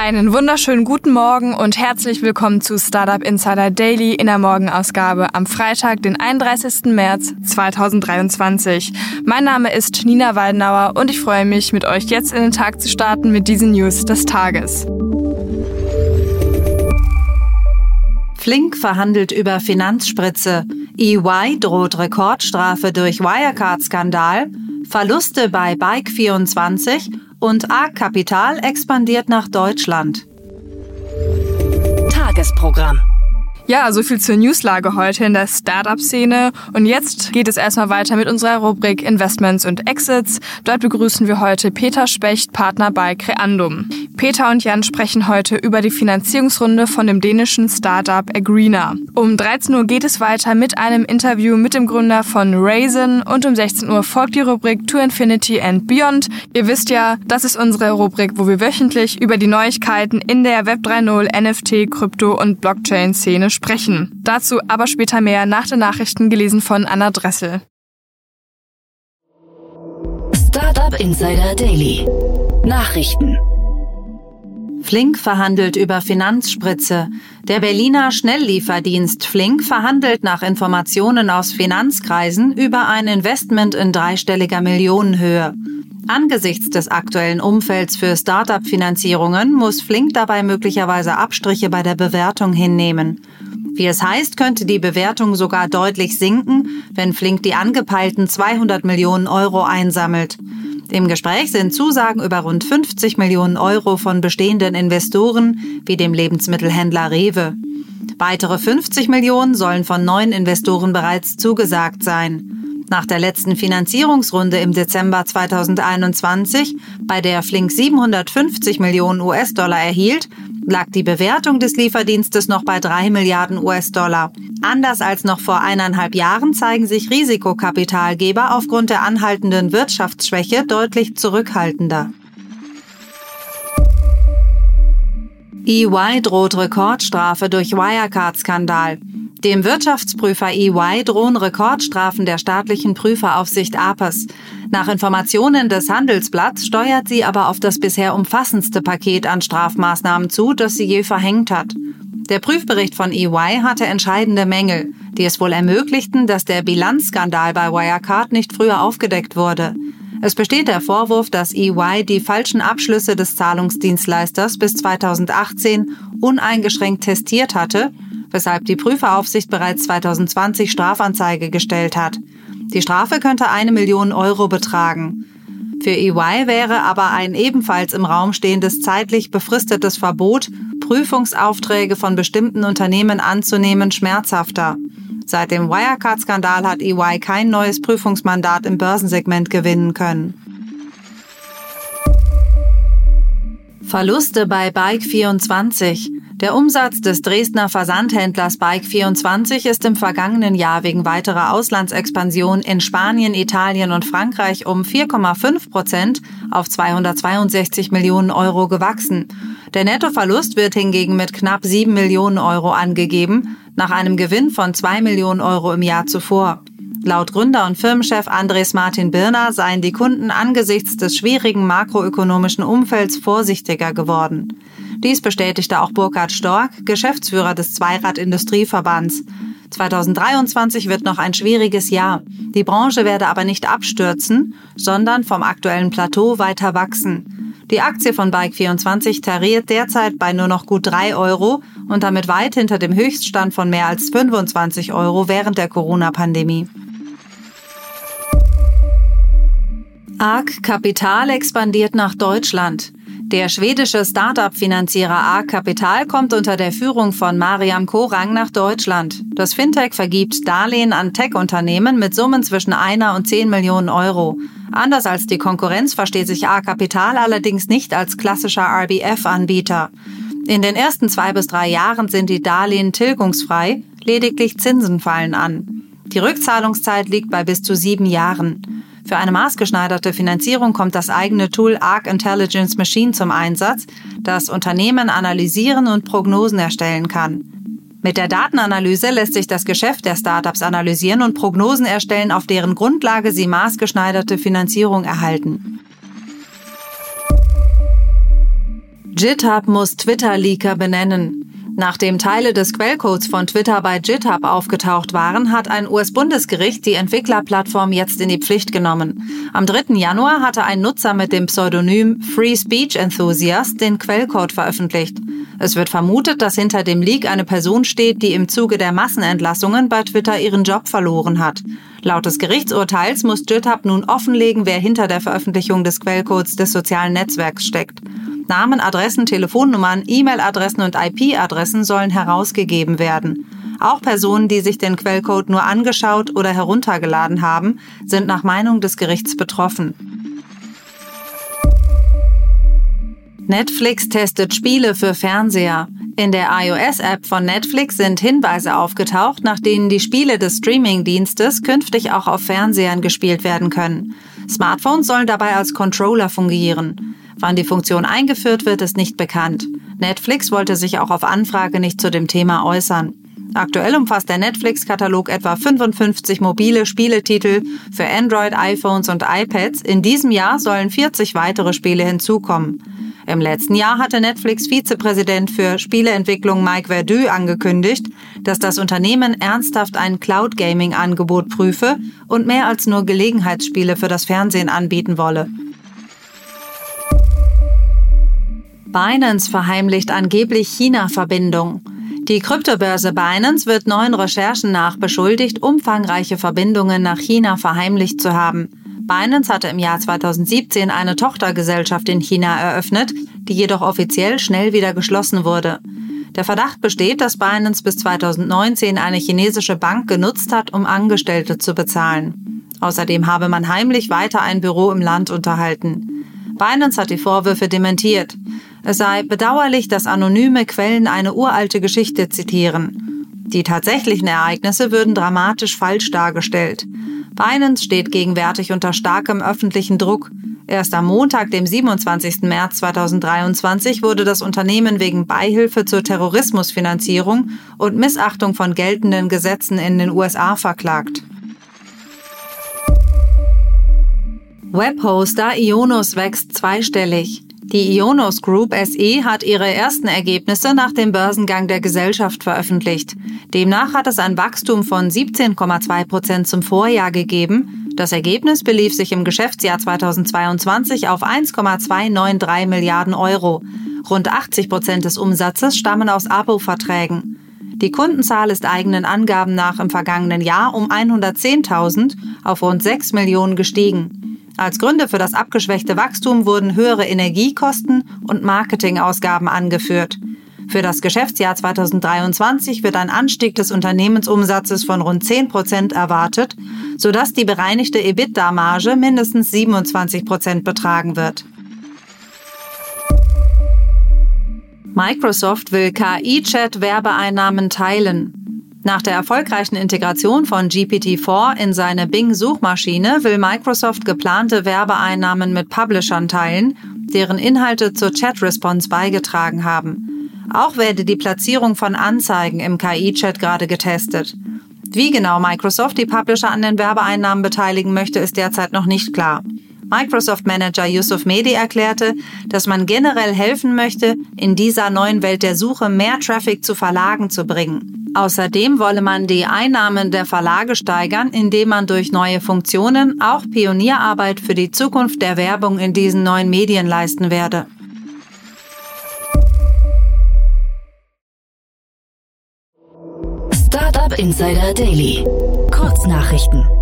[0.00, 5.44] Einen wunderschönen guten Morgen und herzlich willkommen zu Startup Insider Daily in der Morgenausgabe am
[5.44, 6.84] Freitag, den 31.
[6.84, 8.92] März 2023.
[9.24, 12.80] Mein Name ist Nina Waldenauer und ich freue mich, mit euch jetzt in den Tag
[12.80, 14.86] zu starten mit diesen News des Tages.
[18.36, 20.64] Flink verhandelt über Finanzspritze.
[20.96, 24.46] EY droht Rekordstrafe durch Wirecard-Skandal.
[24.88, 27.10] Verluste bei Bike24
[27.40, 30.26] und ARK Kapital expandiert nach Deutschland.
[32.10, 33.00] Tagesprogramm.
[33.70, 36.52] Ja, so viel zur Newslage heute in der Startup-Szene.
[36.72, 40.40] Und jetzt geht es erstmal weiter mit unserer Rubrik Investments und Exits.
[40.64, 43.90] Dort begrüßen wir heute Peter Specht, Partner bei Creandum.
[44.16, 48.94] Peter und Jan sprechen heute über die Finanzierungsrunde von dem dänischen Startup Agreena.
[49.14, 53.44] Um 13 Uhr geht es weiter mit einem Interview mit dem Gründer von Raisin und
[53.44, 56.28] um 16 Uhr folgt die Rubrik To Infinity and Beyond.
[56.54, 60.64] Ihr wisst ja, das ist unsere Rubrik, wo wir wöchentlich über die Neuigkeiten in der
[60.64, 63.57] Web 3.0, NFT, Krypto und Blockchain-Szene sprechen.
[64.22, 67.62] Dazu aber später mehr nach den Nachrichten gelesen von Anna Dressel.
[70.48, 72.06] Startup Insider Daily.
[72.64, 73.38] Nachrichten.
[74.82, 77.08] Flink verhandelt über Finanzspritze.
[77.44, 85.52] Der Berliner Schnelllieferdienst Flink verhandelt nach Informationen aus Finanzkreisen über ein Investment in dreistelliger Millionenhöhe.
[86.06, 93.20] Angesichts des aktuellen Umfelds für Start-up-Finanzierungen muss Flink dabei möglicherweise Abstriche bei der Bewertung hinnehmen.
[93.78, 99.28] Wie es heißt, könnte die Bewertung sogar deutlich sinken, wenn Flink die angepeilten 200 Millionen
[99.28, 100.36] Euro einsammelt.
[100.90, 107.12] Im Gespräch sind Zusagen über rund 50 Millionen Euro von bestehenden Investoren wie dem Lebensmittelhändler
[107.12, 107.54] Rewe.
[108.18, 112.84] Weitere 50 Millionen sollen von neuen Investoren bereits zugesagt sein.
[112.90, 120.28] Nach der letzten Finanzierungsrunde im Dezember 2021, bei der Flink 750 Millionen US-Dollar erhielt,
[120.70, 124.32] lag die Bewertung des Lieferdienstes noch bei drei Milliarden US-Dollar.
[124.60, 132.10] Anders als noch vor eineinhalb Jahren zeigen sich Risikokapitalgeber aufgrund der anhaltenden Wirtschaftsschwäche deutlich zurückhaltender.
[135.66, 138.98] EY droht Rekordstrafe durch Wirecard-Skandal.
[139.44, 144.26] Dem Wirtschaftsprüfer EY drohen Rekordstrafen der staatlichen Prüferaufsicht APES.
[144.70, 150.54] Nach Informationen des Handelsblatts steuert sie aber auf das bisher umfassendste Paket an Strafmaßnahmen zu,
[150.54, 151.72] das sie je verhängt hat.
[152.28, 157.70] Der Prüfbericht von EY hatte entscheidende Mängel, die es wohl ermöglichten, dass der Bilanzskandal bei
[157.70, 159.76] Wirecard nicht früher aufgedeckt wurde.
[160.20, 167.54] Es besteht der Vorwurf, dass EY die falschen Abschlüsse des Zahlungsdienstleisters bis 2018 uneingeschränkt testiert
[167.54, 167.92] hatte
[168.30, 172.18] weshalb die Prüferaufsicht bereits 2020 Strafanzeige gestellt hat.
[172.72, 175.24] Die Strafe könnte eine Million Euro betragen.
[175.82, 180.48] Für EY wäre aber ein ebenfalls im Raum stehendes zeitlich befristetes Verbot,
[180.80, 184.76] Prüfungsaufträge von bestimmten Unternehmen anzunehmen, schmerzhafter.
[185.24, 190.34] Seit dem Wirecard-Skandal hat EY kein neues Prüfungsmandat im Börsensegment gewinnen können.
[193.82, 196.17] Verluste bei Bike24.
[196.40, 203.34] Der Umsatz des Dresdner Versandhändlers Bike24 ist im vergangenen Jahr wegen weiterer Auslandsexpansion in Spanien,
[203.34, 206.22] Italien und Frankreich um 4,5 Prozent
[206.52, 209.26] auf 262 Millionen Euro gewachsen.
[209.74, 215.02] Der Nettoverlust wird hingegen mit knapp 7 Millionen Euro angegeben, nach einem Gewinn von 2
[215.02, 216.62] Millionen Euro im Jahr zuvor.
[217.04, 223.16] Laut Gründer und Firmenchef Andres Martin Birner seien die Kunden angesichts des schwierigen makroökonomischen Umfelds
[223.16, 224.60] vorsichtiger geworden.
[225.00, 229.22] Dies bestätigte auch Burkhard Stork, Geschäftsführer des Zweirad-Industrieverbands.
[229.70, 232.22] 2023 wird noch ein schwieriges Jahr.
[232.26, 237.54] Die Branche werde aber nicht abstürzen, sondern vom aktuellen Plateau weiter wachsen.
[237.70, 242.54] Die Aktie von Bike24 tariert derzeit bei nur noch gut drei Euro und damit weit
[242.54, 246.66] hinter dem Höchststand von mehr als 25 Euro während der Corona-Pandemie.
[250.18, 252.92] ARK Kapital expandiert nach Deutschland.
[253.30, 259.22] Der schwedische Startup-Finanzierer A Kapital kommt unter der Führung von Mariam Korang nach Deutschland.
[259.34, 264.38] Das Fintech vergibt Darlehen an Tech-Unternehmen mit Summen zwischen einer und zehn Millionen Euro.
[264.72, 269.90] Anders als die Konkurrenz versteht sich A Kapital allerdings nicht als klassischer RBF-Anbieter.
[270.46, 275.82] In den ersten zwei bis drei Jahren sind die Darlehen tilgungsfrei, lediglich Zinsen fallen an.
[276.06, 278.77] Die Rückzahlungszeit liegt bei bis zu sieben Jahren.
[279.08, 283.86] Für eine maßgeschneiderte Finanzierung kommt das eigene Tool Arc Intelligence Machine zum Einsatz,
[284.20, 287.42] das Unternehmen analysieren und Prognosen erstellen kann.
[288.02, 292.74] Mit der Datenanalyse lässt sich das Geschäft der Startups analysieren und Prognosen erstellen, auf deren
[292.74, 295.80] Grundlage sie maßgeschneiderte Finanzierung erhalten.
[299.14, 301.47] GitHub muss Twitter-Leaker benennen.
[301.80, 307.92] Nachdem Teile des Quellcodes von Twitter bei GitHub aufgetaucht waren, hat ein US-Bundesgericht die Entwicklerplattform
[307.92, 309.30] jetzt in die Pflicht genommen.
[309.52, 309.94] Am 3.
[309.94, 315.18] Januar hatte ein Nutzer mit dem Pseudonym Free Speech Enthusiast den Quellcode veröffentlicht.
[315.60, 319.88] Es wird vermutet, dass hinter dem Leak eine Person steht, die im Zuge der Massenentlassungen
[319.88, 321.62] bei Twitter ihren Job verloren hat.
[322.02, 327.12] Laut des Gerichtsurteils muss GitHub nun offenlegen, wer hinter der Veröffentlichung des Quellcodes des sozialen
[327.12, 328.00] Netzwerks steckt.
[328.48, 333.46] Namen, Adressen, Telefonnummern, E-Mail-Adressen und IP-Adressen sollen herausgegeben werden.
[333.80, 338.96] Auch Personen, die sich den Quellcode nur angeschaut oder heruntergeladen haben, sind nach Meinung des
[338.96, 339.94] Gerichts betroffen.
[343.46, 345.88] Netflix testet Spiele für Fernseher.
[346.16, 352.10] In der iOS-App von Netflix sind Hinweise aufgetaucht, nach denen die Spiele des Streaming-Dienstes künftig
[352.10, 354.14] auch auf Fernsehern gespielt werden können.
[354.50, 357.07] Smartphones sollen dabei als Controller fungieren.
[357.40, 359.66] Wann die Funktion eingeführt wird, ist nicht bekannt.
[359.98, 363.14] Netflix wollte sich auch auf Anfrage nicht zu dem Thema äußern.
[363.54, 369.82] Aktuell umfasst der Netflix-Katalog etwa 55 mobile Spieletitel für Android, iPhones und iPads.
[369.82, 372.82] In diesem Jahr sollen 40 weitere Spiele hinzukommen.
[373.26, 378.06] Im letzten Jahr hatte Netflix Vizepräsident für Spieleentwicklung Mike Verdu angekündigt,
[378.42, 384.08] dass das Unternehmen ernsthaft ein Cloud Gaming Angebot prüfe und mehr als nur Gelegenheitsspiele für
[384.08, 385.48] das Fernsehen anbieten wolle.
[388.92, 391.82] Binance verheimlicht angeblich China-Verbindung.
[392.22, 398.70] Die Kryptobörse Binance wird neuen Recherchen nach beschuldigt, umfangreiche Verbindungen nach China verheimlicht zu haben.
[399.02, 404.94] Binance hatte im Jahr 2017 eine Tochtergesellschaft in China eröffnet, die jedoch offiziell schnell wieder
[404.94, 405.80] geschlossen wurde.
[406.34, 411.74] Der Verdacht besteht, dass Binance bis 2019 eine chinesische Bank genutzt hat, um Angestellte zu
[411.74, 412.64] bezahlen.
[412.80, 416.24] Außerdem habe man heimlich weiter ein Büro im Land unterhalten.
[416.58, 418.36] Binance hat die Vorwürfe dementiert.
[418.88, 423.26] Es sei bedauerlich, dass anonyme Quellen eine uralte Geschichte zitieren.
[423.44, 426.86] Die tatsächlichen Ereignisse würden dramatisch falsch dargestellt.
[427.34, 430.30] Binance steht gegenwärtig unter starkem öffentlichen Druck.
[430.66, 432.40] Erst am Montag, dem 27.
[432.44, 439.98] März 2023, wurde das Unternehmen wegen Beihilfe zur Terrorismusfinanzierung und Missachtung von geltenden Gesetzen in
[439.98, 441.22] den USA verklagt.
[444.72, 447.42] Webhoster Ionos wächst zweistellig.
[447.62, 453.14] Die Ionos Group SE hat ihre ersten Ergebnisse nach dem Börsengang der Gesellschaft veröffentlicht.
[453.52, 457.90] Demnach hat es ein Wachstum von 17,2 Prozent zum Vorjahr gegeben.
[457.96, 463.62] Das Ergebnis belief sich im Geschäftsjahr 2022 auf 1,293 Milliarden Euro.
[464.08, 467.38] Rund 80 Prozent des Umsatzes stammen aus Abo-Verträgen.
[467.60, 473.56] Die Kundenzahl ist eigenen Angaben nach im vergangenen Jahr um 110.000 auf rund 6 Millionen
[473.56, 474.17] gestiegen.
[474.58, 480.18] Als Gründe für das abgeschwächte Wachstum wurden höhere Energiekosten und Marketingausgaben angeführt.
[480.68, 486.56] Für das Geschäftsjahr 2023 wird ein Anstieg des Unternehmensumsatzes von rund 10 Prozent erwartet,
[486.96, 491.44] sodass die bereinigte EBITDA-Marge mindestens 27 Prozent betragen wird.
[494.92, 498.37] Microsoft will KI-Chat-Werbeeinnahmen teilen.
[498.88, 506.26] Nach der erfolgreichen Integration von GPT-4 in seine Bing-Suchmaschine will Microsoft geplante Werbeeinnahmen mit Publishern
[506.26, 506.74] teilen,
[507.12, 510.30] deren Inhalte zur Chat-Response beigetragen haben.
[510.54, 514.34] Auch werde die Platzierung von Anzeigen im KI-Chat gerade getestet.
[514.90, 519.42] Wie genau Microsoft die Publisher an den Werbeeinnahmen beteiligen möchte, ist derzeit noch nicht klar.
[519.90, 522.14] Microsoft-Manager Yusuf Mehdi erklärte,
[522.46, 527.28] dass man generell helfen möchte, in dieser neuen Welt der Suche mehr Traffic zu Verlagen
[527.28, 527.97] zu bringen.
[528.14, 534.40] Außerdem wolle man die Einnahmen der Verlage steigern, indem man durch neue Funktionen auch Pionierarbeit
[534.40, 537.66] für die Zukunft der Werbung in diesen neuen Medien leisten werde.
[543.52, 545.24] Startup Insider Daily.
[545.70, 546.77] Kurznachrichten.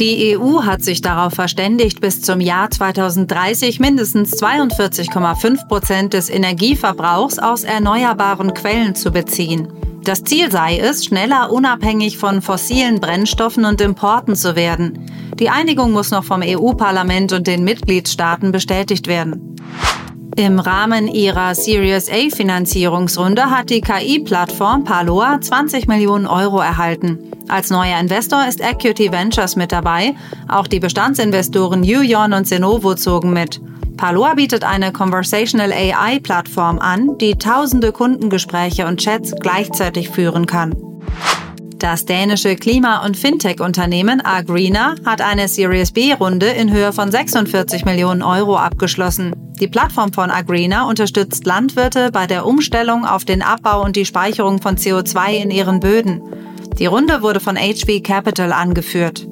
[0.00, 7.38] Die EU hat sich darauf verständigt, bis zum Jahr 2030 mindestens 42,5 Prozent des Energieverbrauchs
[7.38, 9.68] aus erneuerbaren Quellen zu beziehen.
[10.02, 15.04] Das Ziel sei es, schneller unabhängig von fossilen Brennstoffen und Importen zu werden.
[15.38, 19.54] Die Einigung muss noch vom EU-Parlament und den Mitgliedstaaten bestätigt werden.
[20.34, 27.29] Im Rahmen ihrer Series A Finanzierungsrunde hat die KI-Plattform Paloa 20 Millionen Euro erhalten.
[27.50, 30.14] Als neuer Investor ist Equity Ventures mit dabei.
[30.46, 33.60] Auch die Bestandsinvestoren Yuyon und Zenovo zogen mit.
[33.96, 40.76] Paloa bietet eine Conversational AI-Plattform an, die tausende Kundengespräche und Chats gleichzeitig führen kann.
[41.80, 48.22] Das dänische Klima- und Fintech-Unternehmen Agrina hat eine Series B-Runde in Höhe von 46 Millionen
[48.22, 49.34] Euro abgeschlossen.
[49.58, 54.62] Die Plattform von Agrina unterstützt Landwirte bei der Umstellung auf den Abbau und die Speicherung
[54.62, 56.22] von CO2 in ihren Böden.
[56.78, 59.26] Die Runde wurde von HV Capital angeführt.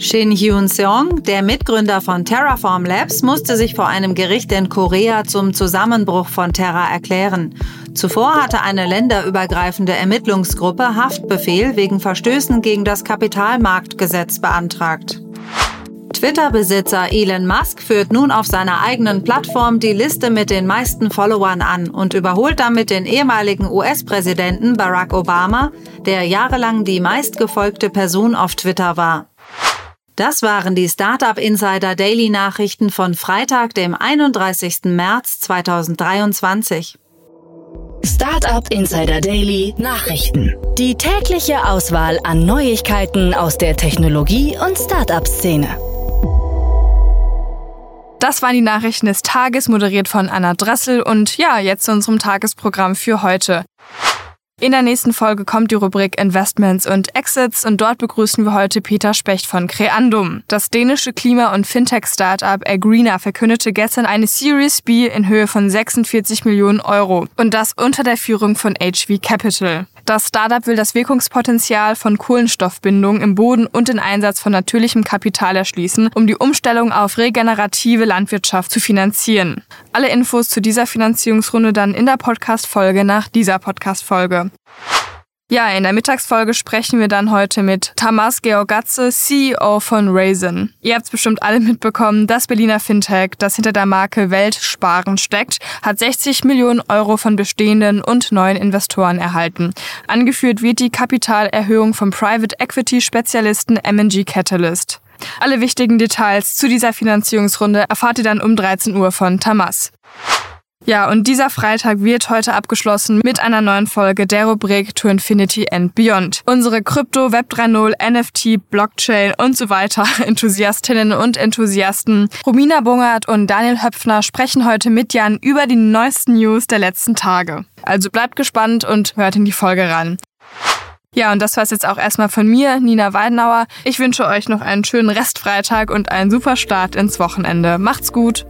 [0.00, 5.24] Shin Hyun Seong, der Mitgründer von Terraform Labs, musste sich vor einem Gericht in Korea
[5.24, 7.56] zum Zusammenbruch von Terra erklären.
[7.94, 15.20] Zuvor hatte eine länderübergreifende Ermittlungsgruppe Haftbefehl wegen Verstößen gegen das Kapitalmarktgesetz beantragt.
[16.18, 21.62] Twitter-Besitzer Elon Musk führt nun auf seiner eigenen Plattform die Liste mit den meisten Followern
[21.62, 25.70] an und überholt damit den ehemaligen US-Präsidenten Barack Obama,
[26.06, 29.30] der jahrelang die meistgefolgte Person auf Twitter war.
[30.16, 34.80] Das waren die Startup Insider Daily Nachrichten von Freitag, dem 31.
[34.86, 36.98] März 2023.
[38.04, 40.56] Startup Insider Daily Nachrichten.
[40.76, 45.68] Die tägliche Auswahl an Neuigkeiten aus der Technologie- und Startup-Szene.
[48.20, 51.02] Das waren die Nachrichten des Tages, moderiert von Anna Dressel.
[51.02, 53.64] Und ja, jetzt zu unserem Tagesprogramm für heute.
[54.60, 58.80] In der nächsten Folge kommt die Rubrik Investments und Exits und dort begrüßen wir heute
[58.80, 60.42] Peter Specht von Creandum.
[60.48, 66.44] Das dänische Klima- und Fintech-Startup Agrina verkündete gestern eine Series B in Höhe von 46
[66.44, 69.86] Millionen Euro und das unter der Führung von HV Capital.
[70.08, 75.54] Das Startup will das Wirkungspotenzial von Kohlenstoffbindung im Boden und den Einsatz von natürlichem Kapital
[75.54, 79.62] erschließen, um die Umstellung auf regenerative Landwirtschaft zu finanzieren.
[79.92, 84.50] Alle Infos zu dieser Finanzierungsrunde dann in der Podcast-Folge nach dieser Podcast-Folge.
[85.50, 90.74] Ja, in der Mittagsfolge sprechen wir dann heute mit Tamas Georgatze, CEO von Raisin.
[90.82, 95.56] Ihr habt es bestimmt alle mitbekommen, das Berliner Fintech, das hinter der Marke Weltsparen steckt,
[95.80, 99.72] hat 60 Millionen Euro von bestehenden und neuen Investoren erhalten.
[100.06, 105.00] Angeführt wird die Kapitalerhöhung vom Private Equity Spezialisten M&G Catalyst.
[105.40, 109.92] Alle wichtigen Details zu dieser Finanzierungsrunde erfahrt ihr dann um 13 Uhr von Tamas.
[110.86, 115.66] Ja, und dieser Freitag wird heute abgeschlossen mit einer neuen Folge der Rubrik To Infinity
[115.70, 116.42] and Beyond.
[116.46, 123.48] Unsere Krypto, Web 3.0, NFT, Blockchain und so weiter Enthusiastinnen und Enthusiasten Romina Bungert und
[123.48, 127.64] Daniel Höpfner sprechen heute mit Jan über die neuesten News der letzten Tage.
[127.82, 130.16] Also bleibt gespannt und hört in die Folge ran.
[131.14, 133.66] Ja, und das war's jetzt auch erstmal von mir, Nina Weidenauer.
[133.84, 137.78] Ich wünsche euch noch einen schönen Restfreitag und einen super Start ins Wochenende.
[137.78, 138.46] Macht's gut!